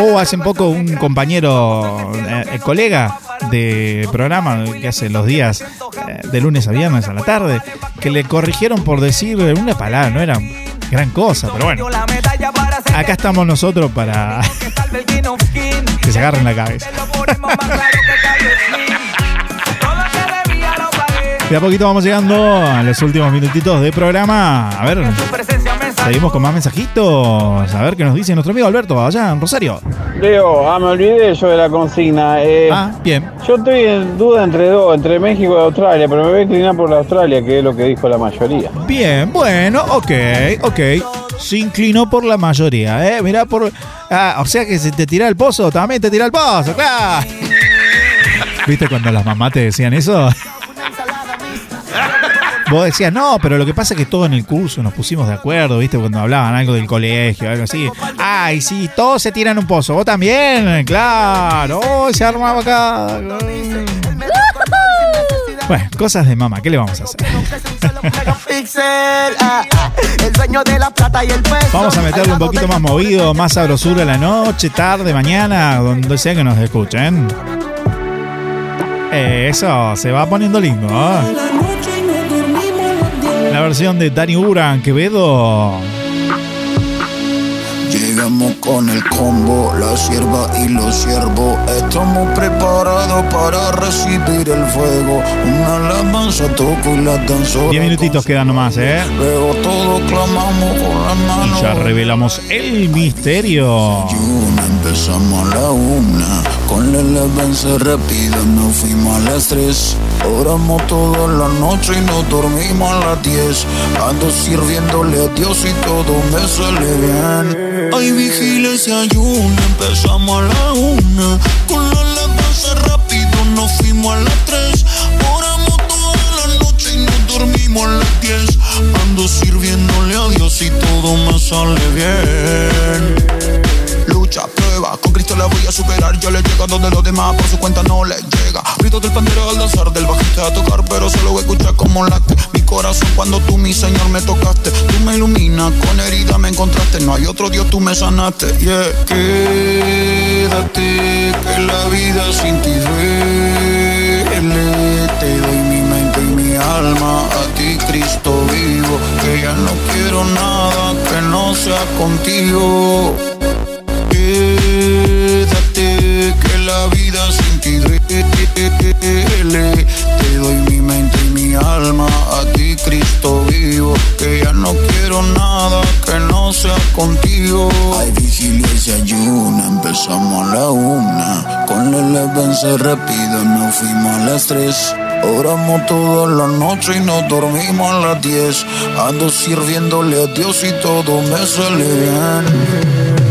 [0.00, 3.18] O hace poco un compañero, eh, el colega
[3.50, 7.60] de programa que hace los días eh, de lunes a viernes a la tarde,
[8.00, 10.38] que le corrigieron por decir una palabra, no era
[10.90, 11.86] gran cosa, pero bueno.
[12.94, 14.40] Acá estamos nosotros para
[16.02, 16.88] que se agarren la cabeza.
[21.52, 24.70] De a poquito vamos llegando a los últimos minutitos de programa.
[24.70, 25.04] A ver,
[26.02, 27.74] seguimos con más mensajitos.
[27.74, 29.78] A ver qué nos dice nuestro amigo Alberto allá en Rosario.
[30.18, 32.42] Leo, ah, me olvidé yo de la consigna.
[32.42, 33.30] Eh, ah, bien.
[33.46, 36.74] Yo estoy en duda entre dos, entre México y Australia, pero me voy a inclinar
[36.74, 38.70] por la Australia, que es lo que dijo la mayoría.
[38.86, 40.10] Bien, bueno, ok,
[40.62, 40.80] ok.
[41.38, 43.20] Se inclinó por la mayoría, ¿eh?
[43.20, 43.70] Mirá por...
[44.10, 47.28] Ah, o sea que si te tira el pozo, también te tira el pozo, claro.
[48.66, 50.30] ¿Viste cuando las mamás te decían eso?
[52.72, 55.28] Vos decías, no, pero lo que pasa es que todo en el curso nos pusimos
[55.28, 55.98] de acuerdo, ¿viste?
[55.98, 57.86] Cuando hablaban algo del colegio, algo así.
[58.16, 59.92] Ay, sí, todos se tiran un pozo.
[59.92, 61.80] Vos también, claro.
[61.84, 63.20] Oh, se armaba acá.
[65.68, 67.20] Bueno, cosas de mamá, ¿qué le vamos a hacer?
[71.74, 76.16] Vamos a meterle un poquito más movido, más sabrosura a la noche, tarde, mañana, donde
[76.16, 77.28] sea que nos escuchen.
[79.12, 80.88] Eso, se va poniendo lindo.
[80.88, 81.91] ¿eh?
[83.62, 86.01] Versión de Dani Uran, Quevedo.
[87.92, 91.58] Llegamos con el combo, la sierva y los siervos.
[91.76, 95.22] Estamos preparados para recibir el fuego.
[95.44, 97.68] Una alabanza toco y la danzo.
[97.70, 99.02] Diez minutitos quedan nomás, ¿eh?
[99.18, 101.58] Luego todos clamamos con las manos.
[101.58, 104.06] Y ya revelamos el misterio.
[104.82, 109.96] Empezamos a la una, con la alabanza rápida nos fuimos a las tres.
[110.40, 113.66] Oramos toda la noche y nos dormimos a las diez.
[114.08, 117.81] Ando sirviéndole a Dios y todo me sale bien.
[117.90, 121.38] Hay vigiles y ayuno, empezamos a la una.
[121.66, 124.84] Con la alabanza rápido nos fuimos a las tres.
[125.34, 128.58] Oramos toda la noche y nos dormimos a las diez.
[129.02, 133.14] Ando sirviéndole a Dios y todo me sale bien.
[134.06, 136.18] Lucha, prueba, con Cristo la voy a superar.
[136.20, 138.16] Yo le llego donde los demás por su cuenta no le.
[138.82, 142.62] Grito del pandero al danzar, del bajista a tocar, pero solo escuchar como late mi
[142.62, 144.72] corazón cuando tú, mi Señor, me tocaste.
[144.72, 146.98] Tú me iluminas, con herida me encontraste.
[146.98, 148.48] No hay otro Dios, tú me sanaste.
[148.58, 150.82] Yeah, quédate,
[151.46, 154.24] que la vida sin ti duele.
[155.20, 158.98] Te doy mi mente y mi alma a ti, Cristo vivo.
[159.22, 163.31] Que ya no quiero nada que no sea contigo.
[168.70, 173.94] Te doy mi mente y mi alma a ti, Cristo vivo.
[174.16, 177.68] Que ya no quiero nada que no sea contigo.
[177.98, 181.66] Hay vigilia y se ayuna, empezamos a la una.
[181.66, 184.94] Con la alabanza rápido nos fuimos a las tres.
[185.24, 188.64] Oramos toda la noche y nos dormimos a las diez.
[188.96, 193.21] Ando sirviéndole a Dios y todo me sale bien.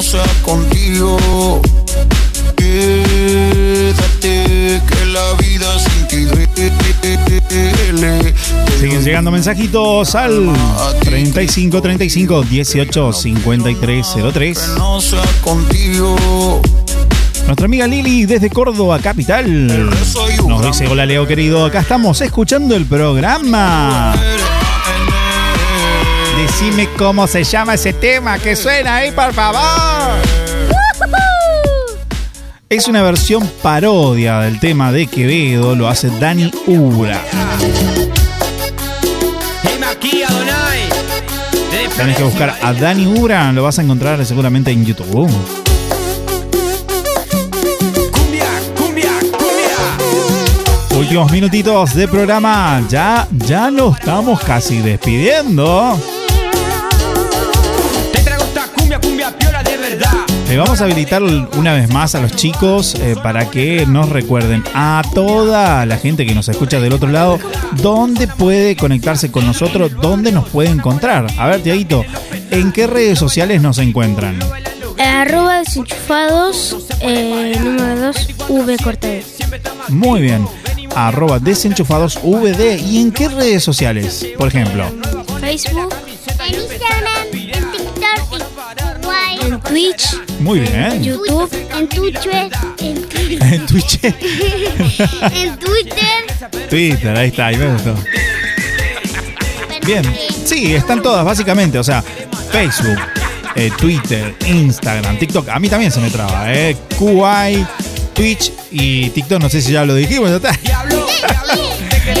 [0.00, 1.60] No sea contigo.
[2.56, 4.34] Quédate
[4.88, 6.72] que la vida sin ti duele.
[8.80, 10.50] Siguen llegando mensajitos al
[11.00, 14.68] 35 35 18 53 03.
[14.78, 16.62] No sea contigo.
[17.44, 19.90] Nuestra amiga Lili desde Córdoba Capital
[20.48, 24.14] nos dice, hola Leo querido, acá estamos escuchando el programa.
[26.60, 30.20] Decime cómo se llama ese tema que suena ahí, por favor.
[32.68, 37.18] Es una versión parodia del tema de Quevedo, lo hace Dani Ura.
[41.96, 45.30] Tenés que buscar a Dani Ura, lo vas a encontrar seguramente en YouTube.
[50.94, 56.19] Últimos minutitos de programa, ya, ya lo estamos casi despidiendo.
[60.50, 64.64] Le vamos a habilitar una vez más a los chicos eh, para que nos recuerden
[64.74, 67.38] a toda la gente que nos escucha del otro lado
[67.80, 71.28] dónde puede conectarse con nosotros, dónde nos puede encontrar.
[71.38, 72.04] A ver, Tiaguito,
[72.50, 74.40] ¿en qué redes sociales nos encuentran?
[74.98, 79.24] Arroba desenchufados, eh, número 2, V.
[79.86, 80.48] Muy bien.
[80.96, 82.80] Arroba desenchufados VD.
[82.80, 84.26] ¿Y en qué redes sociales?
[84.36, 84.84] Por ejemplo.
[85.40, 85.94] Facebook,
[89.70, 91.00] Twitch, Muy bien.
[91.00, 92.50] YouTube, en Twitter,
[92.80, 93.06] en,
[93.40, 94.00] En Twitch.
[94.02, 96.68] en Twitter.
[96.68, 97.94] Twitter, ahí está, ahí me gustó.
[99.86, 100.02] Bien,
[100.44, 102.02] sí, están todas básicamente, o sea,
[102.50, 102.98] Facebook,
[103.54, 106.76] eh, Twitter, Instagram, TikTok, a mí también se me traba, ¿eh?
[106.98, 107.64] QI,
[108.12, 110.50] Twitch y TikTok, no sé si ya lo dijimos, ya está.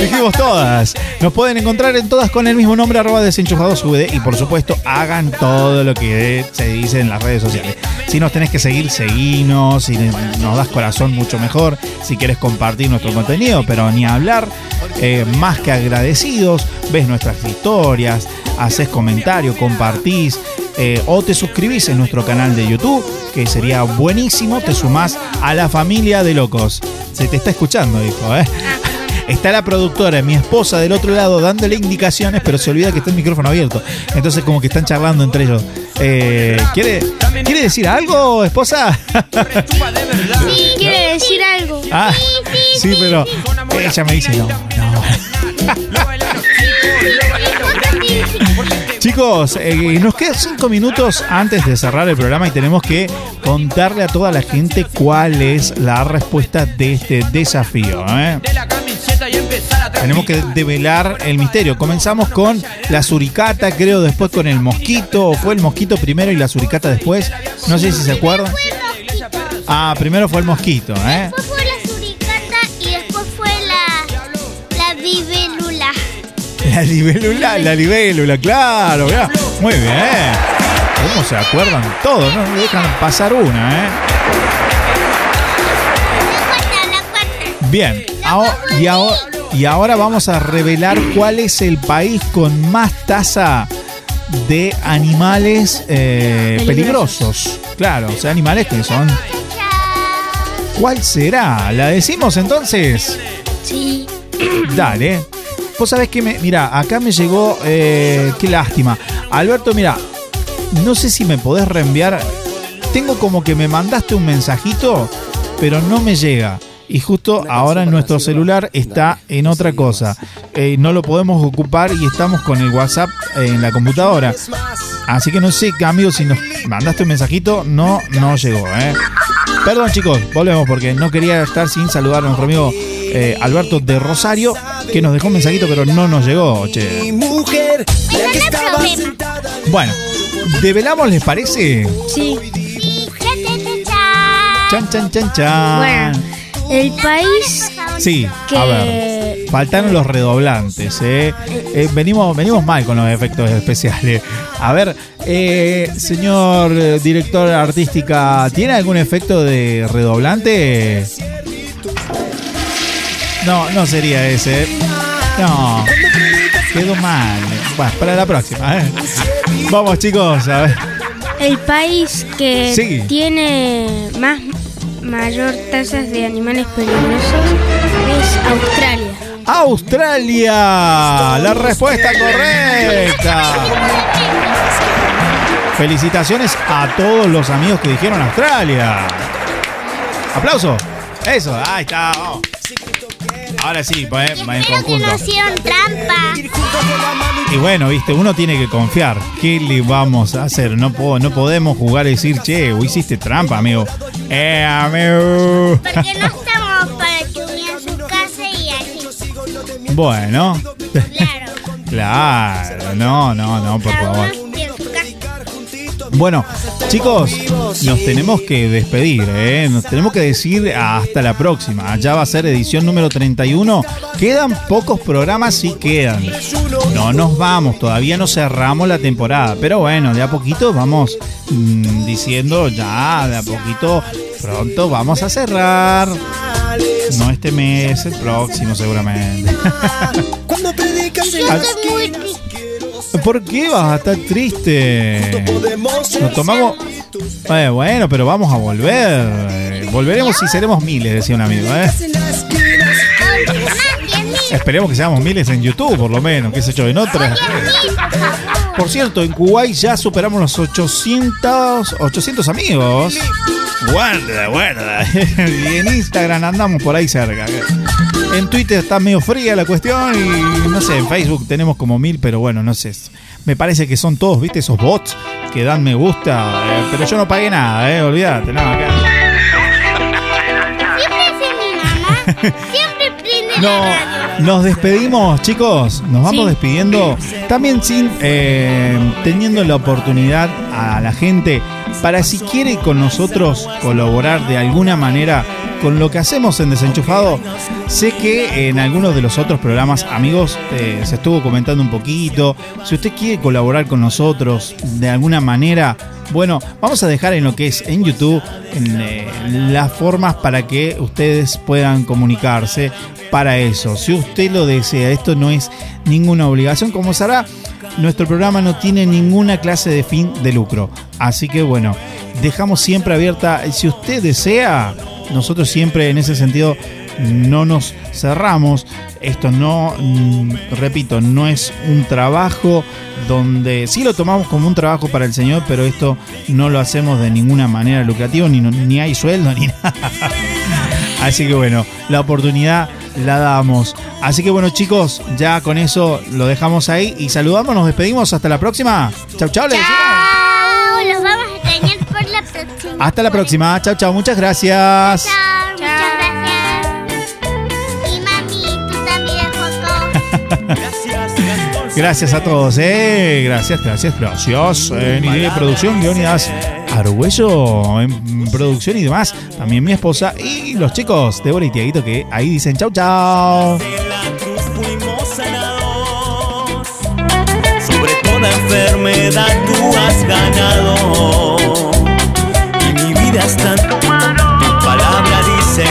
[0.00, 0.94] Dijimos todas.
[1.20, 4.12] Nos pueden encontrar en todas con el mismo nombre, arroba desenchufadosvd.
[4.14, 7.76] Y por supuesto, hagan todo lo que se dice en las redes sociales.
[8.08, 9.84] Si nos tenés que seguir, seguinos.
[9.84, 11.76] Si nos das corazón, mucho mejor.
[12.02, 14.48] Si quieres compartir nuestro contenido, pero ni hablar.
[15.00, 16.66] eh, más que agradecidos.
[16.90, 18.26] Ves nuestras historias,
[18.58, 20.38] haces comentario, compartís.
[20.78, 24.60] eh, o te suscribís en nuestro canal de YouTube, que sería buenísimo.
[24.60, 26.80] Te sumás a la familia de locos.
[27.12, 28.46] Se te está escuchando, hijo, ¿eh?
[29.30, 33.10] Está la productora, mi esposa del otro lado, dándole indicaciones, pero se olvida que está
[33.10, 33.80] el micrófono abierto.
[34.16, 35.62] Entonces, como que están charlando entre ellos.
[36.00, 36.98] Eh, ¿quiere,
[37.44, 38.98] ¿Quiere decir algo, esposa?
[38.98, 41.80] Sí, quiere decir algo.
[41.92, 42.12] ah,
[42.76, 43.24] sí, pero
[43.78, 45.04] ella me dice no, no.
[48.98, 53.06] Chicos, eh, nos quedan cinco minutos antes de cerrar el programa y tenemos que
[53.44, 58.04] contarle a toda la gente cuál es la respuesta de este desafío.
[58.08, 58.40] ¿eh?
[60.00, 61.76] Tenemos que develar el misterio.
[61.76, 65.28] Comenzamos con la suricata, creo, después con el mosquito.
[65.28, 67.30] ¿O fue el mosquito primero y la suricata después?
[67.68, 68.52] No sé si se acuerdan.
[69.66, 71.30] Ah, primero fue el mosquito, ¿eh?
[71.36, 75.92] Después fue la suricata y después fue la, la vivelula.
[76.74, 79.28] La libélula, la libélula, claro, mirá.
[79.60, 80.32] Muy bien.
[81.14, 82.34] ¿Cómo se acuerdan todos?
[82.34, 83.88] No me dejan pasar una, ¿eh?
[87.70, 89.16] Bien, ahora- y, ahora,
[89.52, 93.68] y ahora vamos a revelar cuál es el país con más tasa
[94.48, 97.58] de animales eh, peligrosos.
[97.76, 99.10] Claro, o sea, animales que son...
[100.78, 101.72] ¿Cuál será?
[101.72, 103.18] ¿La decimos entonces?
[103.64, 104.06] Sí.
[104.74, 105.20] Dale.
[105.78, 106.38] Vos sabés que me.
[106.38, 107.58] Mira, acá me llegó.
[107.64, 108.96] eh, qué lástima.
[109.30, 109.96] Alberto, mira.
[110.84, 112.20] No sé si me podés reenviar.
[112.94, 115.08] Tengo como que me mandaste un mensajito,
[115.60, 116.58] pero no me llega.
[116.92, 120.16] Y justo ahora en nuestro celular está en otra cosa.
[120.54, 124.34] Eh, no lo podemos ocupar y estamos con el WhatsApp en la computadora.
[125.06, 126.36] Así que no sé, cambio, si nos
[126.66, 128.92] mandaste un mensajito, no, no llegó, ¿eh?
[129.64, 134.00] Perdón, chicos, volvemos porque no quería estar sin saludar a nuestro amigo eh, Alberto de
[134.00, 134.54] Rosario,
[134.92, 137.12] que nos dejó un mensajito, pero no nos llegó, che.
[137.12, 139.14] mujer, Pero no hay problema.
[139.68, 139.92] Bueno,
[140.60, 141.88] ¿develamos, les parece?
[142.12, 142.36] Sí.
[144.70, 145.78] Chan, chan, chan, chan.
[145.78, 146.29] Bueno,
[146.70, 149.20] el país Sí, que- a ver.
[149.50, 151.34] Faltaron los redoblantes, ¿eh?
[151.74, 154.22] Eh, venimos, venimos mal con los efectos especiales.
[154.60, 154.94] A ver,
[155.26, 161.04] eh, señor director artística, ¿tiene algún efecto de redoblante?
[163.44, 164.66] No, no sería ese.
[165.38, 165.84] No,
[166.72, 167.38] quedó mal.
[167.76, 168.84] Bueno, para la próxima, ¿eh?
[169.70, 170.76] Vamos, chicos, a ver.
[171.40, 173.02] el país que Sí.
[173.08, 174.38] tiene más
[175.02, 177.44] mayor tasas de animales peligrosos
[178.18, 179.12] es Australia.
[179.46, 180.52] Australia,
[181.38, 183.54] la respuesta correcta.
[185.76, 189.06] Felicitaciones a todos los amigos que dijeron Australia.
[190.34, 190.76] Aplauso.
[191.26, 192.12] Eso, ahí está.
[193.62, 195.06] Ahora sí, pues, en Que conjunto.
[195.06, 196.34] no hicieron trampa.
[197.52, 199.18] Y bueno, viste, uno tiene que confiar.
[199.40, 200.76] ¿Qué le vamos a hacer?
[200.78, 203.84] No, puedo, no podemos jugar y decir, che, hiciste trampa, amigo.
[204.28, 205.78] Eh, amigo.
[205.82, 209.92] Porque no estamos para chumear su casa y así.
[209.94, 210.60] Bueno.
[210.92, 211.50] Claro.
[211.90, 214.32] Claro, no, no, no, por favor.
[216.12, 216.44] Bueno,
[216.88, 217.30] chicos,
[217.84, 219.68] nos tenemos que despedir, ¿eh?
[219.70, 221.96] Nos tenemos que decir hasta la próxima.
[221.96, 223.82] Ya va a ser edición número 31.
[224.18, 226.24] Quedan pocos programas, sí quedan.
[226.94, 229.56] No nos vamos, todavía no cerramos la temporada.
[229.60, 231.16] Pero bueno, de a poquito vamos
[231.50, 234.02] mm, diciendo ya, de a poquito,
[234.40, 236.08] pronto vamos a cerrar.
[237.18, 239.54] No este mes, el próximo seguramente.
[241.22, 242.59] Triste.
[243.24, 245.44] ¿Por qué vas a estar triste?
[246.20, 246.76] Nos tomamos.
[247.50, 249.86] Eh, bueno, pero vamos a volver.
[249.90, 251.68] Volveremos y seremos miles, decía un amigo.
[251.74, 251.90] ¿eh?
[254.50, 257.38] Esperemos que seamos miles en YouTube, por lo menos, qué sé yo, en otras.
[258.76, 263.18] Por cierto, en Kuwait ya superamos los 800, 800 amigos.
[263.92, 265.06] Guarda, guarda.
[265.14, 267.46] Y en Instagram andamos por ahí cerca.
[268.34, 272.18] En Twitter está medio fría la cuestión y no sé, en Facebook tenemos como mil,
[272.20, 272.92] pero bueno, no sé.
[273.44, 274.60] Me parece que son todos, ¿viste?
[274.60, 275.16] Esos bots
[275.52, 276.62] que dan me gusta.
[276.64, 278.02] eh, pero yo no pagué nada, ¿eh?
[278.02, 278.88] Olvídate, no, acá.
[280.98, 282.16] Siempre es mi mamá.
[282.72, 284.46] Siempre prende No, la radio.
[284.46, 286.02] nos despedimos, chicos.
[286.10, 286.50] Nos vamos Sí.
[286.50, 287.18] despidiendo.
[287.48, 291.60] También sin eh, teniendo la oportunidad a la gente
[292.00, 295.44] para si quiere con nosotros colaborar de alguna manera
[295.80, 297.40] con lo que hacemos en Desenchufado.
[297.86, 302.56] Sé que en algunos de los otros programas, amigos, eh, se estuvo comentando un poquito.
[302.84, 305.96] Si usted quiere colaborar con nosotros de alguna manera,
[306.32, 308.42] bueno, vamos a dejar en lo que es en YouTube
[308.74, 312.92] eh, las formas para que ustedes puedan comunicarse
[313.30, 313.96] para eso.
[313.96, 315.70] Si usted lo desea, esto no es
[316.04, 316.90] ninguna obligación.
[316.90, 317.46] Como sabrá,
[317.98, 320.90] nuestro programa no tiene ninguna clase de fin de lucro.
[321.18, 321.96] Así que bueno,
[322.42, 323.70] dejamos siempre abierta.
[323.72, 324.94] Si usted desea,
[325.32, 326.76] nosotros siempre en ese sentido
[327.18, 328.86] no nos cerramos.
[329.20, 332.84] Esto no, mm, repito, no es un trabajo
[333.28, 336.16] donde sí lo tomamos como un trabajo para el Señor, pero esto
[336.48, 339.92] no lo hacemos de ninguna manera lucrativa, ni, ni hay sueldo, ni nada.
[341.22, 342.88] Así que bueno, la oportunidad
[343.24, 343.94] la damos.
[344.22, 348.48] Así que bueno chicos, ya con eso lo dejamos ahí y saludamos, nos despedimos, hasta
[348.48, 349.12] la próxima.
[349.36, 349.76] Chau, chau, le
[352.98, 355.24] Hasta la próxima, chau, chau, muchas gracias.
[355.24, 355.72] Chao.
[355.72, 357.36] Muchas gracias.
[358.06, 359.94] Y mami, tú también, Joco.
[361.96, 363.42] Gracias a todos, eh.
[363.44, 364.90] Gracias, gracias, gracias.
[364.90, 366.50] En idea de producción, guion y das
[366.92, 369.34] Argüello en producción y demás.
[369.56, 373.78] También mi esposa y los chicos Débora y Tiaguito que ahí dicen chau chau.
[377.80, 381.49] Sobre toda enfermedad tú has ganado.
[383.32, 383.96] Está en tu
[384.84, 385.84] palabra dice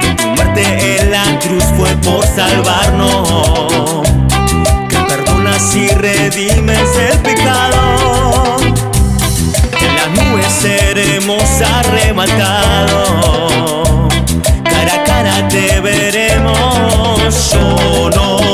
[0.00, 4.02] que tu muerte en la cruz fue por salvarnos.
[4.88, 8.58] Que perdonas y redimes el pecado.
[9.80, 12.92] En las nubes seremos arrebatados.
[14.64, 18.53] Cara a cara te veremos, yo no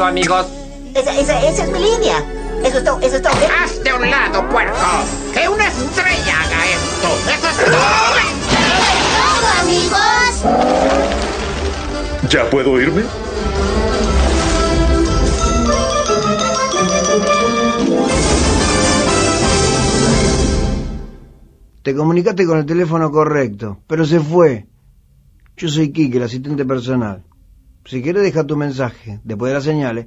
[0.00, 0.46] todo, amigos.
[0.94, 2.24] Esa, esa, esa es mi línea.
[2.64, 3.32] Eso es todo, eso es todo.
[3.62, 4.74] Hazte a un lado, puerco.
[5.34, 7.08] Que una estrella haga esto.
[7.28, 7.76] Eso es todo.
[9.20, 10.32] todo, amigos!
[12.30, 13.02] ¿Ya puedo irme?
[21.82, 24.66] Te comunicaste con el teléfono correcto, pero se fue.
[25.58, 27.24] Yo soy Kike, el asistente personal.
[27.84, 30.06] Si quieres deja tu mensaje, después de las señales.